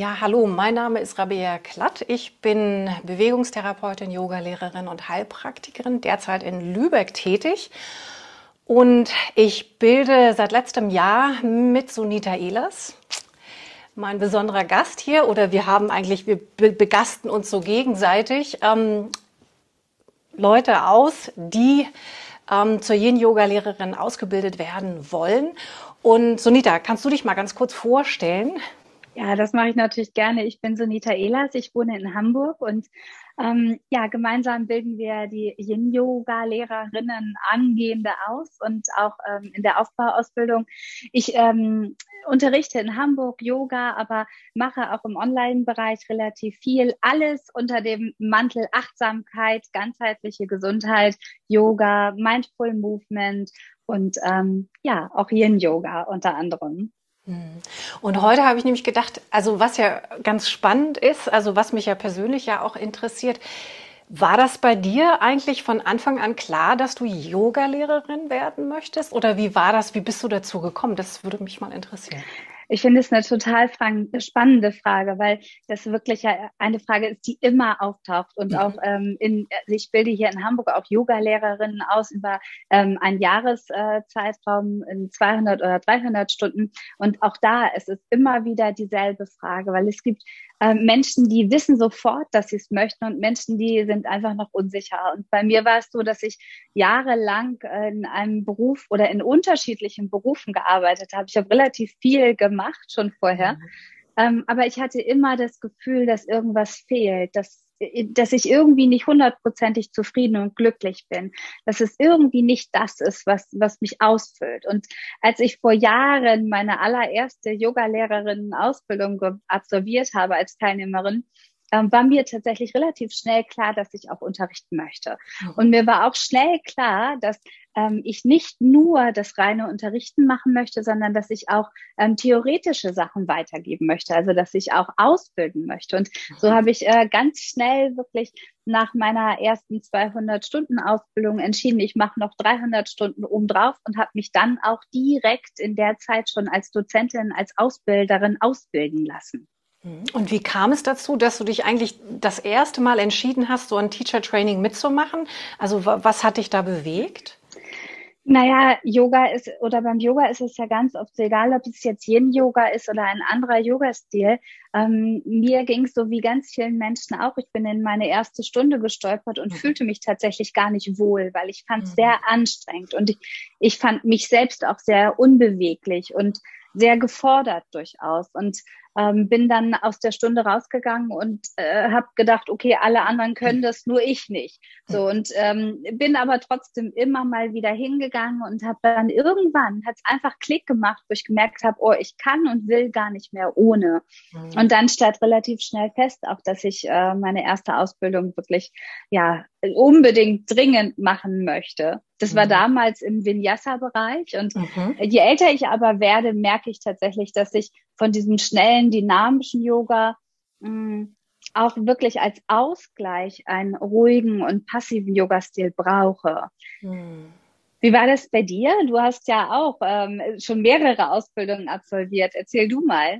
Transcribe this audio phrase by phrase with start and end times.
[0.00, 2.06] Ja, hallo, mein Name ist Rabea Klatt.
[2.08, 7.70] Ich bin Bewegungstherapeutin, Yogalehrerin und Heilpraktikerin, derzeit in Lübeck tätig.
[8.64, 12.94] Und ich bilde seit letztem Jahr mit Sunita Ehlers,
[13.94, 19.10] mein besonderer Gast hier, oder wir haben eigentlich, wir begasten uns so gegenseitig, ähm,
[20.32, 21.86] Leute aus, die
[22.50, 25.50] ähm, zur Yin-Yoga-Lehrerin ausgebildet werden wollen.
[26.00, 28.58] Und Sunita, kannst du dich mal ganz kurz vorstellen?
[29.14, 30.44] Ja, das mache ich natürlich gerne.
[30.44, 32.86] Ich bin Sunita Ehlers, ich wohne in Hamburg und
[33.40, 40.66] ähm, ja, gemeinsam bilden wir die Yin-Yoga-Lehrerinnen angehende aus und auch ähm, in der Aufbauausbildung.
[41.12, 41.96] Ich ähm,
[42.28, 46.94] unterrichte in Hamburg Yoga, aber mache auch im Online-Bereich relativ viel.
[47.00, 51.16] Alles unter dem Mantel Achtsamkeit, ganzheitliche Gesundheit,
[51.48, 53.50] Yoga, Mindful Movement
[53.86, 56.92] und ähm, ja, auch Yin-Yoga unter anderem.
[57.30, 57.62] Hm.
[58.00, 61.86] Und heute habe ich nämlich gedacht, also was ja ganz spannend ist, also was mich
[61.86, 63.38] ja persönlich ja auch interessiert,
[64.08, 69.12] war das bei dir eigentlich von Anfang an klar, dass du Yogalehrerin werden möchtest?
[69.12, 69.94] Oder wie war das?
[69.94, 70.96] Wie bist du dazu gekommen?
[70.96, 72.24] Das würde mich mal interessieren.
[72.72, 73.68] Ich finde es eine total
[74.20, 76.24] spannende Frage, weil das wirklich
[76.58, 78.30] eine Frage ist, die immer auftaucht.
[78.36, 78.58] Und mhm.
[78.58, 82.38] auch ähm, in, also ich bilde hier in Hamburg auch Yoga-Lehrerinnen aus über
[82.70, 86.70] ähm, einen Jahreszeitraum in 200 oder 300 Stunden.
[86.96, 90.22] Und auch da ist es immer wieder dieselbe Frage, weil es gibt
[90.60, 94.50] äh, Menschen, die wissen sofort, dass sie es möchten und Menschen, die sind einfach noch
[94.52, 95.12] unsicher.
[95.16, 96.38] Und bei mir war es so, dass ich
[96.74, 97.58] jahrelang
[97.88, 101.26] in einem Beruf oder in unterschiedlichen Berufen gearbeitet habe.
[101.28, 103.54] Ich habe relativ viel gemacht schon vorher.
[103.54, 103.68] Mhm.
[104.16, 107.64] Ähm, aber ich hatte immer das Gefühl, dass irgendwas fehlt, dass
[108.08, 111.32] dass ich irgendwie nicht hundertprozentig zufrieden und glücklich bin,
[111.64, 114.66] dass es irgendwie nicht das ist, was, was mich ausfüllt.
[114.66, 114.86] Und
[115.22, 121.24] als ich vor Jahren meine allererste Yoga-Lehrerinnen-Ausbildung absolviert habe als Teilnehmerin,
[121.72, 125.16] ähm, war mir tatsächlich relativ schnell klar, dass ich auch unterrichten möchte.
[125.56, 127.40] Und mir war auch schnell klar, dass
[127.76, 132.92] ähm, ich nicht nur das reine Unterrichten machen möchte, sondern dass ich auch ähm, theoretische
[132.92, 135.96] Sachen weitergeben möchte, also dass ich auch ausbilden möchte.
[135.96, 136.54] Und so mhm.
[136.54, 138.32] habe ich äh, ganz schnell wirklich
[138.64, 144.10] nach meiner ersten 200 Stunden Ausbildung entschieden, ich mache noch 300 Stunden obendrauf und habe
[144.14, 149.48] mich dann auch direkt in der Zeit schon als Dozentin, als Ausbilderin ausbilden lassen.
[149.82, 153.76] Und wie kam es dazu, dass du dich eigentlich das erste Mal entschieden hast, so
[153.76, 155.26] ein Teacher Training mitzumachen?
[155.58, 157.38] Also was hat dich da bewegt?
[158.24, 161.82] Naja, Yoga ist, oder beim Yoga ist es ja ganz oft so, egal ob es
[161.82, 164.38] jetzt Yin-Yoga ist oder ein anderer Yoga-Stil.
[164.74, 167.36] Ähm, mir ging es so wie ganz vielen Menschen auch.
[167.38, 169.56] Ich bin in meine erste Stunde gestolpert und mhm.
[169.56, 171.94] fühlte mich tatsächlich gar nicht wohl, weil ich fand es mhm.
[171.94, 173.18] sehr anstrengend und ich,
[173.58, 176.38] ich fand mich selbst auch sehr unbeweglich und
[176.74, 178.28] sehr gefordert durchaus.
[178.32, 178.58] Und
[179.00, 183.62] ähm, bin dann aus der Stunde rausgegangen und äh, habe gedacht, okay, alle anderen können
[183.62, 184.60] das, nur ich nicht.
[184.86, 189.96] So und ähm, bin aber trotzdem immer mal wieder hingegangen und habe dann irgendwann hat
[189.96, 193.32] es einfach Klick gemacht, wo ich gemerkt habe, oh, ich kann und will gar nicht
[193.32, 194.02] mehr ohne.
[194.32, 194.58] Mhm.
[194.58, 198.72] Und dann stand relativ schnell fest, auch dass ich äh, meine erste Ausbildung wirklich
[199.10, 199.44] ja
[199.74, 202.00] unbedingt dringend machen möchte.
[202.18, 202.50] Das war mhm.
[202.50, 204.96] damals im Vinyasa-Bereich und mhm.
[205.00, 210.16] je älter ich aber werde, merke ich tatsächlich, dass ich von diesem schnellen, dynamischen Yoga
[210.60, 211.16] mh, mm,
[211.52, 216.48] auch wirklich als Ausgleich einen ruhigen und passiven Yoga-Stil brauche.
[216.80, 217.26] Mhm.
[217.80, 218.72] Wie war das bei dir?
[218.86, 222.32] Du hast ja auch ähm, schon mehrere Ausbildungen absolviert.
[222.34, 223.18] Erzähl du mal.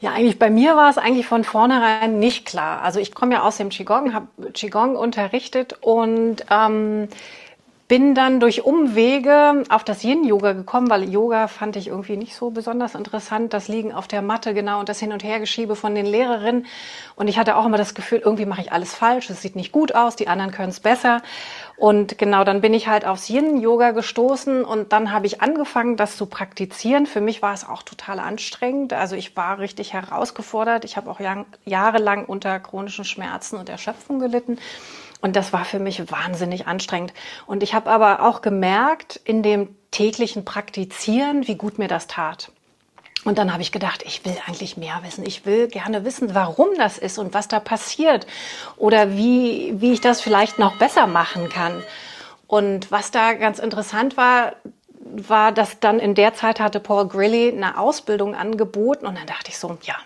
[0.00, 2.82] Ja, eigentlich bei mir war es eigentlich von vornherein nicht klar.
[2.82, 7.08] Also ich komme ja aus dem Qigong, habe Qigong unterrichtet und ähm,
[7.88, 12.50] bin dann durch Umwege auf das Yin-Yoga gekommen, weil Yoga fand ich irgendwie nicht so
[12.50, 13.54] besonders interessant.
[13.54, 16.66] Das Liegen auf der Matte, genau, und das Hin- und Hergeschiebe von den Lehrerinnen.
[17.16, 19.72] Und ich hatte auch immer das Gefühl, irgendwie mache ich alles falsch, es sieht nicht
[19.72, 21.22] gut aus, die anderen können es besser.
[21.78, 26.18] Und genau, dann bin ich halt aufs Yin-Yoga gestoßen und dann habe ich angefangen, das
[26.18, 27.06] zu praktizieren.
[27.06, 28.92] Für mich war es auch total anstrengend.
[28.92, 30.84] Also ich war richtig herausgefordert.
[30.84, 31.20] Ich habe auch
[31.64, 34.58] jahrelang unter chronischen Schmerzen und Erschöpfung gelitten.
[35.20, 37.12] Und das war für mich wahnsinnig anstrengend.
[37.46, 42.52] Und ich habe aber auch gemerkt in dem täglichen Praktizieren, wie gut mir das tat.
[43.24, 45.26] Und dann habe ich gedacht, ich will eigentlich mehr wissen.
[45.26, 48.26] Ich will gerne wissen, warum das ist und was da passiert
[48.76, 51.82] oder wie, wie ich das vielleicht noch besser machen kann.
[52.46, 54.54] Und was da ganz interessant war,
[55.12, 59.50] war, dass dann in der Zeit hatte Paul Grilly eine Ausbildung angeboten und dann dachte
[59.50, 59.96] ich so, ja,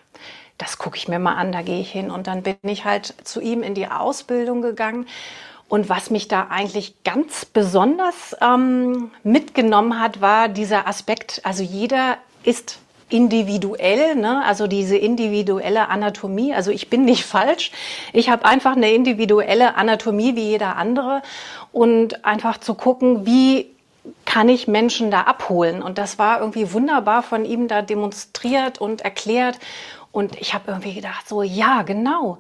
[0.59, 2.11] das gucke ich mir mal an, da gehe ich hin.
[2.11, 5.07] Und dann bin ich halt zu ihm in die Ausbildung gegangen.
[5.69, 12.19] Und was mich da eigentlich ganz besonders ähm, mitgenommen hat, war dieser Aspekt, also jeder
[12.45, 12.79] ist
[13.09, 14.43] individuell, ne?
[14.45, 16.55] also diese individuelle Anatomie.
[16.55, 17.73] Also ich bin nicht falsch.
[18.13, 21.23] Ich habe einfach eine individuelle Anatomie wie jeder andere
[21.73, 23.72] und einfach zu gucken, wie
[24.25, 25.83] kann ich Menschen da abholen.
[25.83, 29.59] Und das war irgendwie wunderbar von ihm da demonstriert und erklärt.
[30.11, 32.39] Und ich habe irgendwie gedacht, so ja, genau.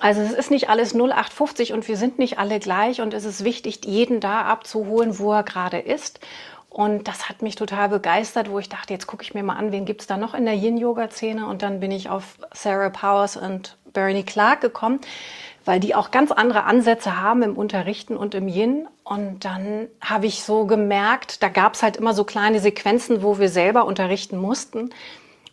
[0.00, 3.44] Also es ist nicht alles 0850 und wir sind nicht alle gleich und es ist
[3.44, 6.18] wichtig, jeden da abzuholen, wo er gerade ist.
[6.68, 9.72] Und das hat mich total begeistert, wo ich dachte, jetzt gucke ich mir mal an,
[9.72, 11.46] wen gibt es da noch in der Yin-Yoga-Szene.
[11.46, 15.00] Und dann bin ich auf Sarah Powers und Bernie Clark gekommen,
[15.64, 18.88] weil die auch ganz andere Ansätze haben im Unterrichten und im Yin.
[19.04, 23.38] Und dann habe ich so gemerkt, da gab es halt immer so kleine Sequenzen, wo
[23.38, 24.90] wir selber unterrichten mussten.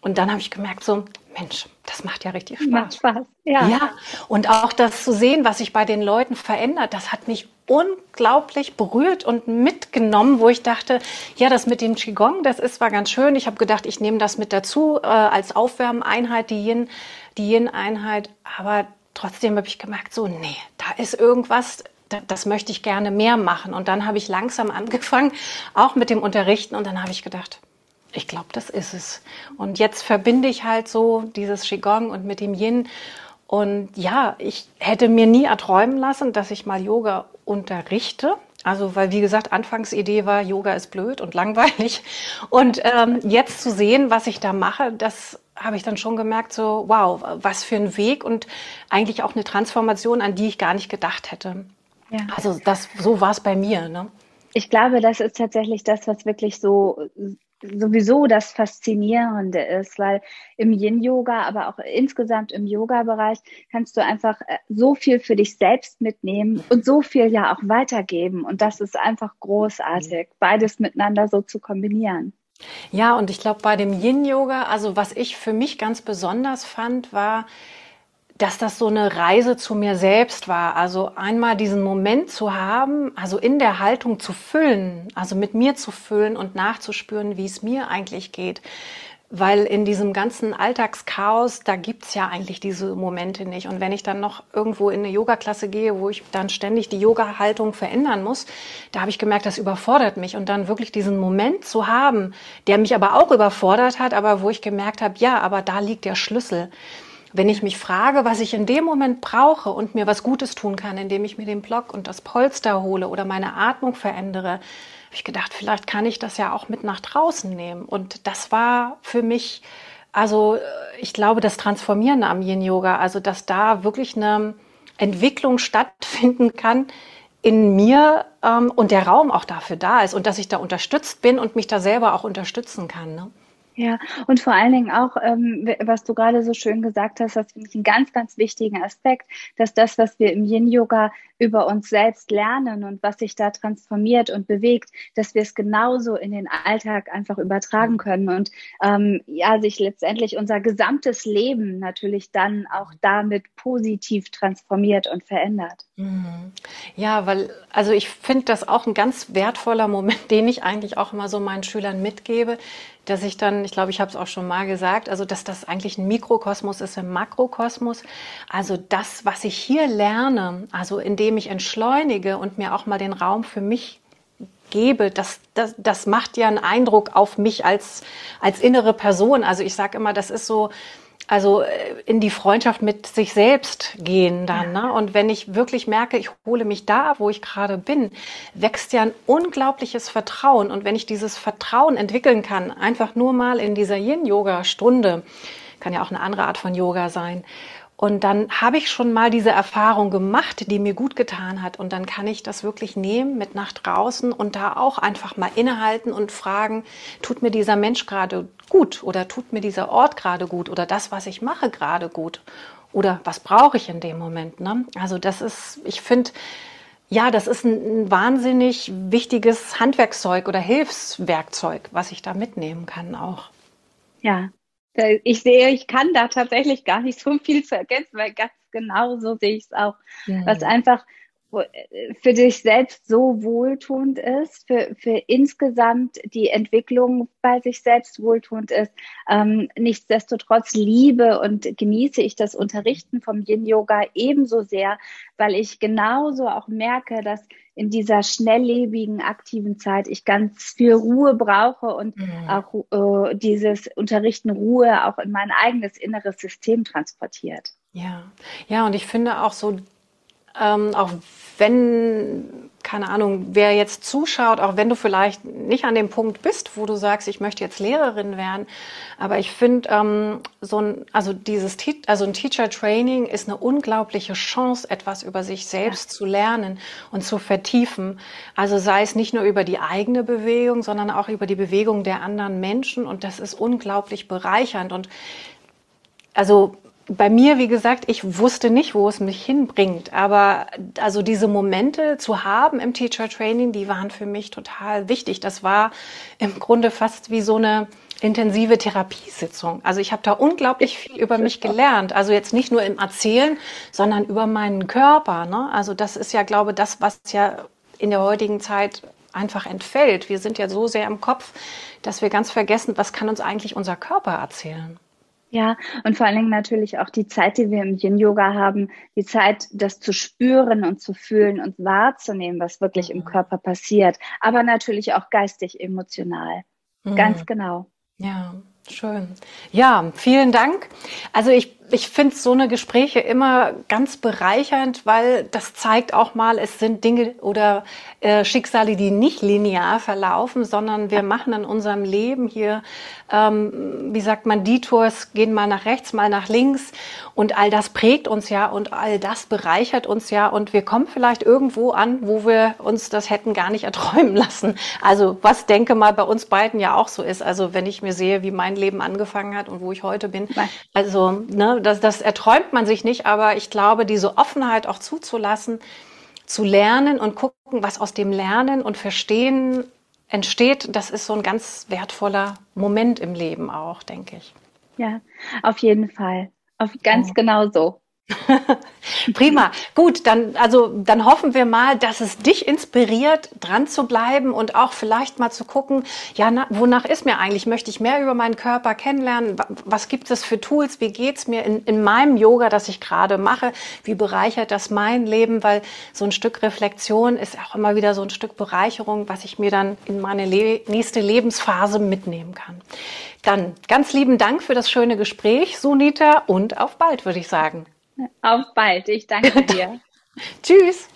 [0.01, 1.03] Und dann habe ich gemerkt, so,
[1.37, 2.69] Mensch, das macht ja richtig Spaß.
[2.69, 3.67] Macht Spaß, ja.
[3.67, 3.91] Ja,
[4.27, 8.75] und auch das zu sehen, was sich bei den Leuten verändert, das hat mich unglaublich
[8.75, 10.99] berührt und mitgenommen, wo ich dachte,
[11.35, 13.35] ja, das mit dem Qigong, das ist zwar ganz schön.
[13.35, 16.89] Ich habe gedacht, ich nehme das mit dazu äh, als Aufwärmeinheit, die Yin,
[17.37, 18.29] die Yin-Einheit.
[18.57, 18.87] Aber
[19.19, 21.83] trotzdem habe ich gemerkt, so, nee, da ist irgendwas,
[22.27, 23.73] das möchte ich gerne mehr machen.
[23.73, 25.31] Und dann habe ich langsam angefangen,
[25.73, 26.75] auch mit dem Unterrichten.
[26.75, 27.59] Und dann habe ich gedacht,
[28.13, 29.21] ich glaube, das ist es.
[29.57, 32.87] Und jetzt verbinde ich halt so dieses Qigong und mit dem Yin.
[33.45, 38.35] Und ja, ich hätte mir nie erträumen lassen, dass ich mal Yoga unterrichte.
[38.63, 42.03] Also, weil wie gesagt, Anfangsidee war, Yoga ist blöd und langweilig.
[42.49, 46.53] Und ähm, jetzt zu sehen, was ich da mache, das habe ich dann schon gemerkt,
[46.53, 48.47] so, wow, was für ein Weg und
[48.89, 51.65] eigentlich auch eine Transformation, an die ich gar nicht gedacht hätte.
[52.09, 52.21] Ja.
[52.35, 53.89] Also das, so war es bei mir.
[53.89, 54.07] Ne?
[54.53, 57.09] Ich glaube, das ist tatsächlich das, was wirklich so
[57.61, 60.21] sowieso das Faszinierende ist, weil
[60.57, 63.39] im Yin-Yoga, aber auch insgesamt im Yoga-Bereich
[63.71, 67.59] kannst du einfach äh, so viel für dich selbst mitnehmen und so viel ja auch
[67.63, 68.45] weitergeben.
[68.45, 72.33] Und das ist einfach großartig, beides miteinander so zu kombinieren.
[72.91, 77.13] Ja, und ich glaube, bei dem Yin-Yoga, also was ich für mich ganz besonders fand,
[77.13, 77.45] war,
[78.37, 80.75] dass das so eine Reise zu mir selbst war.
[80.77, 85.75] Also einmal diesen Moment zu haben, also in der Haltung zu füllen, also mit mir
[85.75, 88.61] zu füllen und nachzuspüren, wie es mir eigentlich geht.
[89.31, 93.67] Weil in diesem ganzen Alltagschaos, da gibt's ja eigentlich diese Momente nicht.
[93.67, 96.99] Und wenn ich dann noch irgendwo in eine Yoga-Klasse gehe, wo ich dann ständig die
[96.99, 98.47] Yoga-Haltung verändern muss,
[98.91, 100.35] da habe ich gemerkt, das überfordert mich.
[100.35, 102.33] Und dann wirklich diesen Moment zu haben,
[102.65, 106.05] der mich aber auch überfordert hat, aber wo ich gemerkt habe, ja, aber da liegt
[106.05, 106.71] der Schlüssel.
[107.31, 110.75] Wenn ich mich frage, was ich in dem Moment brauche und mir was Gutes tun
[110.75, 114.59] kann, indem ich mir den Block und das Polster hole oder meine Atmung verändere,
[115.09, 117.83] habe ich gedacht, vielleicht kann ich das ja auch mit nach draußen nehmen.
[117.83, 119.63] Und das war für mich,
[120.11, 120.59] also äh,
[120.99, 124.53] ich glaube, das Transformieren am Yin Yoga, also dass da wirklich eine
[124.97, 126.85] Entwicklung stattfinden kann
[127.41, 131.23] in mir ähm, und der Raum auch dafür da ist und dass ich da unterstützt
[131.23, 133.15] bin und mich da selber auch unterstützen kann.
[133.15, 133.31] Ne?
[133.79, 137.53] Ja, und vor allen Dingen auch, ähm, was du gerade so schön gesagt hast, das
[137.53, 141.87] finde ich einen ganz, ganz wichtigen Aspekt, dass das, was wir im Yin-Yoga über uns
[141.87, 146.49] selbst lernen und was sich da transformiert und bewegt, dass wir es genauso in den
[146.65, 148.51] Alltag einfach übertragen können und
[148.83, 155.85] ähm, ja, sich letztendlich unser gesamtes Leben natürlich dann auch damit positiv transformiert und verändert.
[155.95, 156.51] Mhm.
[156.97, 161.13] Ja, weil, also ich finde das auch ein ganz wertvoller Moment, den ich eigentlich auch
[161.13, 162.57] immer so meinen Schülern mitgebe,
[163.09, 165.65] dass ich dann, ich glaube, ich habe es auch schon mal gesagt, also dass das
[165.65, 168.03] eigentlich ein Mikrokosmos ist im Makrokosmos.
[168.49, 173.13] Also das, was ich hier lerne, also indem ich entschleunige und mir auch mal den
[173.13, 173.99] Raum für mich
[174.69, 178.03] gebe, das, das, das macht ja einen Eindruck auf mich als,
[178.39, 179.43] als innere Person.
[179.43, 180.69] Also ich sage immer, das ist so,
[181.27, 181.67] also äh,
[182.05, 184.73] in die Freundschaft mit sich selbst gehen dann.
[184.73, 184.91] Ne?
[184.91, 188.11] Und wenn ich wirklich merke, ich hole mich da, wo ich gerade bin,
[188.53, 190.71] wächst ja ein unglaubliches Vertrauen.
[190.71, 195.23] Und wenn ich dieses Vertrauen entwickeln kann, einfach nur mal in dieser Yin-Yoga-Stunde,
[195.79, 197.43] kann ja auch eine andere Art von Yoga sein,
[198.01, 201.79] und dann habe ich schon mal diese Erfahrung gemacht, die mir gut getan hat.
[201.79, 205.51] Und dann kann ich das wirklich nehmen mit nach draußen und da auch einfach mal
[205.55, 206.85] innehalten und fragen,
[207.21, 211.11] tut mir dieser Mensch gerade gut oder tut mir dieser Ort gerade gut oder das,
[211.11, 212.41] was ich mache, gerade gut
[212.93, 214.61] oder was brauche ich in dem Moment.
[214.61, 214.85] Ne?
[214.97, 216.31] Also das ist, ich finde,
[217.09, 223.13] ja, das ist ein, ein wahnsinnig wichtiges Handwerkszeug oder Hilfswerkzeug, was ich da mitnehmen kann
[223.13, 223.49] auch.
[224.21, 224.51] Ja,
[225.23, 229.17] ich sehe, ich kann da tatsächlich gar nicht so viel zu ergänzen, weil ganz genau
[229.17, 229.95] so sehe ich es auch.
[230.25, 230.45] Ja.
[230.45, 231.05] Was einfach
[231.51, 238.71] für dich selbst so wohltuend ist, für, für insgesamt die Entwicklung bei sich selbst wohltuend
[238.71, 238.91] ist.
[239.27, 244.99] Ähm, nichtsdestotrotz liebe und genieße ich das Unterrichten vom Yin-Yoga ebenso sehr,
[245.37, 247.41] weil ich genauso auch merke, dass
[247.73, 252.49] in dieser schnelllebigen, aktiven Zeit ich ganz viel Ruhe brauche und mhm.
[252.49, 257.71] auch äh, dieses Unterrichten Ruhe auch in mein eigenes inneres System transportiert.
[257.93, 258.31] Ja,
[258.67, 259.77] ja, und ich finde auch so
[260.59, 261.11] ähm, auch
[261.59, 266.77] wenn, keine Ahnung, wer jetzt zuschaut, auch wenn du vielleicht nicht an dem Punkt bist,
[266.77, 268.65] wo du sagst, ich möchte jetzt Lehrerin werden,
[269.17, 271.77] aber ich finde, ähm, so ein, also dieses,
[272.07, 276.17] also ein Teacher Training ist eine unglaubliche Chance, etwas über sich selbst ja.
[276.17, 276.79] zu lernen
[277.11, 278.19] und zu vertiefen.
[278.55, 282.21] Also sei es nicht nur über die eigene Bewegung, sondern auch über die Bewegung der
[282.21, 285.09] anderen Menschen und das ist unglaublich bereichernd und
[286.33, 286.77] also
[287.09, 290.13] bei mir, wie gesagt, ich wusste nicht, wo es mich hinbringt.
[290.13, 290.67] Aber
[291.01, 295.39] also diese Momente zu haben im Teacher Training, die waren für mich total wichtig.
[295.39, 295.91] Das war
[296.37, 297.87] im Grunde fast wie so eine
[298.21, 299.81] intensive Therapiesitzung.
[299.83, 302.13] Also ich habe da unglaublich viel über mich gelernt.
[302.13, 303.57] Also jetzt nicht nur im Erzählen,
[303.91, 305.45] sondern über meinen Körper.
[305.45, 305.69] Ne?
[305.71, 307.65] Also das ist ja, glaube das, was ja
[307.97, 309.01] in der heutigen Zeit
[309.33, 310.29] einfach entfällt.
[310.29, 311.53] Wir sind ja so sehr im Kopf,
[312.01, 314.99] dass wir ganz vergessen, was kann uns eigentlich unser Körper erzählen.
[315.51, 319.25] Ja, und vor allen Dingen natürlich auch die Zeit, die wir im Yin-Yoga haben, die
[319.25, 323.25] Zeit, das zu spüren und zu fühlen und wahrzunehmen, was wirklich im mhm.
[323.25, 326.61] Körper passiert, aber natürlich auch geistig, emotional.
[327.03, 327.15] Mhm.
[327.15, 327.89] Ganz genau.
[328.17, 328.53] Ja,
[328.87, 329.29] schön.
[329.71, 330.89] Ja, vielen Dank.
[331.33, 336.57] Also ich ich finde so eine Gespräche immer ganz bereichernd, weil das zeigt auch mal,
[336.57, 337.83] es sind Dinge oder
[338.21, 342.83] äh, Schicksale, die nicht linear verlaufen, sondern wir machen in unserem Leben hier,
[343.31, 346.91] ähm, wie sagt man, Detours gehen mal nach rechts, mal nach links
[347.35, 351.07] und all das prägt uns ja und all das bereichert uns ja und wir kommen
[351.07, 354.75] vielleicht irgendwo an, wo wir uns das hätten gar nicht erträumen lassen.
[355.01, 357.41] Also was denke mal bei uns beiden ja auch so ist.
[357.41, 360.47] Also wenn ich mir sehe, wie mein Leben angefangen hat und wo ich heute bin,
[360.93, 361.43] also
[361.79, 365.79] ne, das, das erträumt man sich nicht, aber ich glaube, diese Offenheit auch zuzulassen,
[366.45, 369.83] zu lernen und gucken, was aus dem Lernen und Verstehen
[370.27, 374.53] entsteht, das ist so ein ganz wertvoller Moment im Leben auch, denke ich.
[374.97, 375.21] Ja,
[375.63, 376.51] auf jeden Fall.
[376.77, 377.33] Auf ganz ja.
[377.33, 377.98] genau so.
[379.33, 379.71] Prima.
[379.95, 384.75] Gut, dann, also, dann hoffen wir mal, dass es dich inspiriert, dran zu bleiben und
[384.75, 386.03] auch vielleicht mal zu gucken,
[386.35, 387.65] ja, na, wonach ist mir eigentlich?
[387.65, 389.55] Möchte ich mehr über meinen Körper kennenlernen?
[389.85, 391.01] Was gibt es für Tools?
[391.01, 393.71] Wie geht's mir in, in meinem Yoga, das ich gerade mache?
[394.03, 395.63] Wie bereichert das mein Leben?
[395.63, 395.81] Weil
[396.13, 399.71] so ein Stück Reflexion ist auch immer wieder so ein Stück Bereicherung, was ich mir
[399.71, 402.81] dann in meine le nächste Lebensphase mitnehmen kann.
[403.41, 407.85] Dann ganz lieben Dank für das schöne Gespräch, Sunita, und auf bald, würde ich sagen.
[408.41, 409.09] Auf bald.
[409.09, 409.99] Ich danke dir.
[410.63, 411.07] Tschüss.